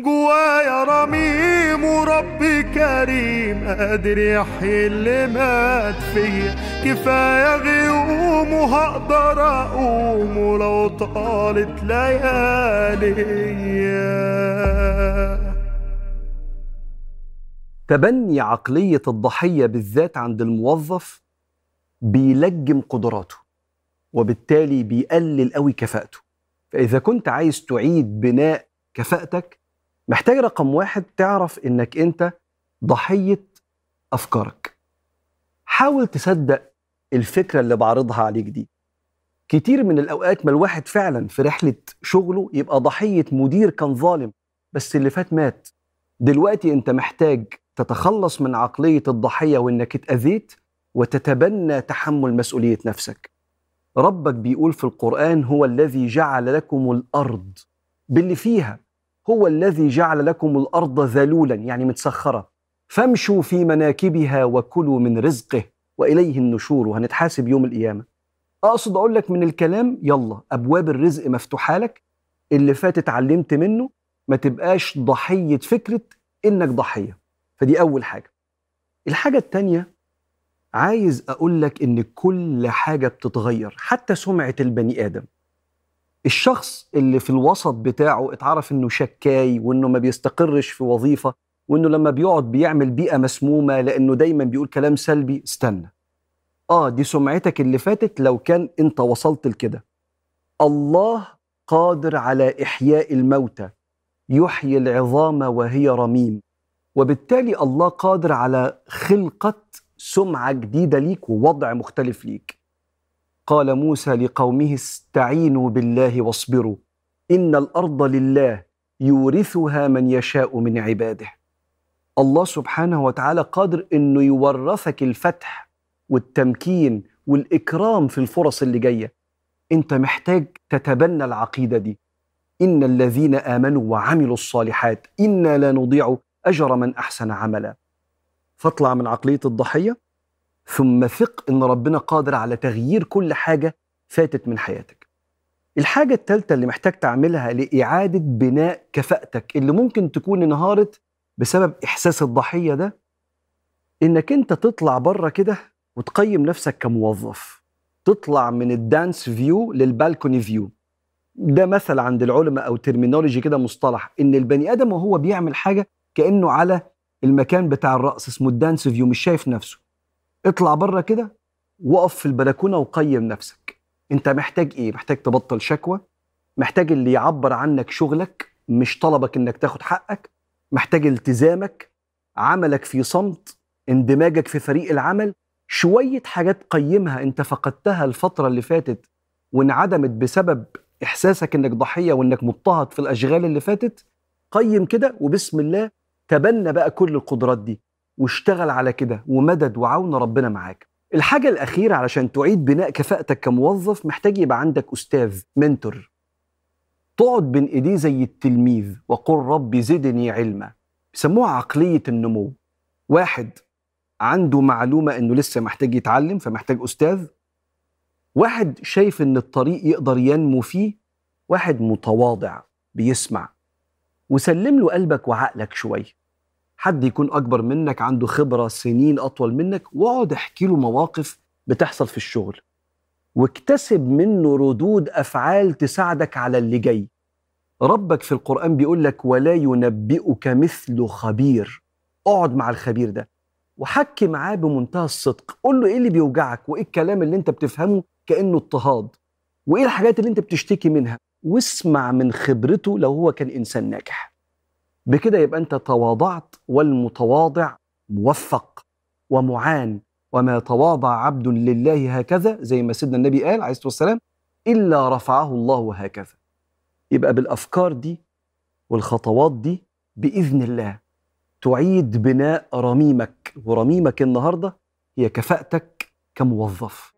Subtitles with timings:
[0.00, 6.54] جوايا رميم وربي كريم قادر يحيي اللي مات فيا.
[6.84, 13.14] كفاية غيوم وهقدر أقوم ولو طالت ليالي
[17.88, 21.22] تبني عقلية الضحية بالذات عند الموظف
[22.00, 23.36] بيلجم قدراته
[24.12, 26.18] وبالتالي بيقلل قوي كفاءته.
[26.72, 29.58] فإذا كنت عايز تعيد بناء كفاءتك
[30.08, 32.32] محتاج رقم واحد تعرف إنك أنت
[32.84, 33.44] ضحية
[34.12, 34.76] أفكارك.
[35.64, 36.62] حاول تصدق
[37.12, 38.68] الفكرة اللي بعرضها عليك دي.
[39.48, 44.32] كتير من الأوقات ما الواحد فعلا في رحلة شغله يبقى ضحية مدير كان ظالم
[44.72, 45.68] بس اللي فات مات.
[46.20, 47.46] دلوقتي أنت محتاج
[47.76, 50.52] تتخلص من عقلية الضحية وإنك اتأذيت
[50.94, 53.30] وتتبنى تحمل مسؤولية نفسك.
[53.96, 57.58] ربك بيقول في القرآن هو الذي جعل لكم الأرض
[58.08, 58.80] باللي فيها
[59.30, 62.48] هو الذي جعل لكم الأرض ذلولا يعني متسخرة
[62.88, 65.64] فامشوا في مناكبها وكلوا من رزقه
[65.98, 66.88] وإليه النشور.
[66.88, 68.04] وهنتحاسب يوم القيامة.
[68.64, 72.02] أقصد أقول لك من الكلام يلا أبواب الرزق مفتوحة لك.
[72.52, 73.90] اللي فات اتعلمت منه.
[74.28, 76.00] ما تبقاش ضحية فكرة
[76.44, 77.18] إنك ضحية.
[77.56, 78.32] فدي أول حاجة.
[79.08, 79.88] الحاجة التانية
[80.74, 85.22] عايز أقول لك إن كل حاجة بتتغير حتى سمعة البني آدم.
[86.26, 91.34] الشخص اللي في الوسط بتاعه اتعرف إنه شكاي وإنه ما بيستقرش في وظيفة
[91.68, 95.92] وإنه لما بيقعد بيعمل بيئة مسمومة لأنه دايما بيقول كلام سلبي استنى.
[96.70, 99.84] آه دي سمعتك اللي فاتت لو كان أنت وصلت لكده.
[100.60, 101.28] الله
[101.66, 103.68] قادر على إحياء الموتى
[104.28, 106.40] يحيي العظام وهي رميم.
[106.94, 109.54] وبالتالي الله قادر على خلقة
[109.96, 112.57] سمعة جديدة ليك ووضع مختلف ليك.
[113.48, 116.76] قال موسى لقومه استعينوا بالله واصبروا
[117.30, 118.64] إن الأرض لله
[119.00, 121.26] يورثها من يشاء من عباده.
[122.18, 125.70] الله سبحانه وتعالى قادر أنه يورثك الفتح
[126.08, 129.14] والتمكين والإكرام في الفرص اللي جاية.
[129.72, 131.98] أنت محتاج تتبنى العقيدة دي.
[132.62, 137.76] إن الذين آمنوا وعملوا الصالحات إنا لا نضيع أجر من أحسن عملا.
[138.56, 140.07] فاطلع من عقلية الضحية.
[140.68, 143.76] ثم ثق إن ربنا قادر على تغيير كل حاجة
[144.08, 145.06] فاتت من حياتك.
[145.78, 151.00] الحاجة الثالثة اللي محتاج تعملها لإعادة بناء كفاءتك اللي ممكن تكون انهارت
[151.38, 152.96] بسبب إحساس الضحية ده
[154.02, 155.56] إنك أنت تطلع بره كده
[155.96, 157.62] وتقيم نفسك كموظف.
[158.04, 160.70] تطلع من ال dance view لل balcony view.
[161.34, 166.50] ده مثل عند العلماء أو terminology كده مصطلح إن البني آدم وهو بيعمل حاجة كأنه
[166.50, 166.80] على
[167.24, 169.87] المكان بتاع الرقص اسمه ال dance view مش شايف نفسه.
[170.48, 171.36] اطلع بره كده
[171.84, 173.80] وقف في البلكونة وقيم نفسك.
[174.12, 176.00] انت محتاج إيه؟ محتاج تبطل شكوى؟
[176.56, 180.30] محتاج اللي يعبر عنك شغلك مش طلبك انك تاخد حقك؟
[180.72, 181.90] محتاج التزامك
[182.36, 183.56] عملك في صمت
[183.88, 185.34] اندماجك في فريق العمل؟
[185.68, 189.06] شوية حاجات قيمها انت فقدتها الفترة اللي فاتت
[189.52, 190.64] وانعدمت بسبب
[191.02, 194.04] احساسك انك ضحية وانك مضطهد في الأشغال اللي فاتت؟
[194.50, 195.90] قيم كده وبسم الله
[196.28, 197.80] تبنى بقى كل القدرات دي.
[198.18, 200.88] واشتغل على كده ومدد وعون ربنا معاك.
[201.14, 206.10] الحاجة الأخيرة علشان تعيد بناء كفاءتك كموظف محتاج يبقى عندك أستاذ منتور.
[207.16, 210.72] تقعد بين إيديه زي التلميذ وقل ربي زدني علما.
[211.12, 212.52] بيسموها عقلية النمو.
[213.08, 213.50] واحد
[214.20, 217.26] عنده معلومة إنه لسه محتاج يتعلم فمحتاج أستاذ.
[218.34, 220.94] واحد شايف إن الطريق يقدر ينمو فيه.
[221.48, 222.60] واحد متواضع
[222.94, 223.48] بيسمع.
[224.30, 226.18] وسلم له قلبك وعقلك شوية.
[226.80, 232.16] حد يكون أكبر منك عنده خبرة سنين أطول منك واقعد احكي له مواقف بتحصل في
[232.16, 232.60] الشغل.
[233.34, 237.08] واكتسب منه ردود أفعال تساعدك على اللي جاي.
[237.82, 241.82] ربك في القرآن بيقول لك ولا ينبئك مثل خبير.
[242.26, 243.28] اقعد مع الخبير ده.
[243.76, 245.58] وحكي معاه بمنتهى الصدق.
[245.62, 249.08] قول له إيه اللي بيوجعك؟ وإيه الكلام اللي أنت بتفهمه؟ كأنه اضطهاد.
[249.66, 254.37] وإيه الحاجات اللي أنت بتشتكي منها؟ واسمع من خبرته لو هو كان إنسان ناجح.
[255.08, 257.76] بكده يبقى انت تواضعت والمتواضع
[258.08, 258.84] موفق
[259.30, 260.00] ومعان.
[260.32, 264.20] وما تواضع عبد لله هكذا زي ما سيدنا النبي قال عليه الصلاة والسلام
[264.66, 266.34] إلا رفعه الله هكذا.
[267.10, 268.20] يبقى بالأفكار دي
[268.90, 269.82] والخطوات دي
[270.16, 270.98] بإذن الله
[271.62, 273.54] تعيد بناء رميمك.
[273.64, 274.76] ورميمك النهارده
[275.18, 277.14] هي كفاءتك كموظف.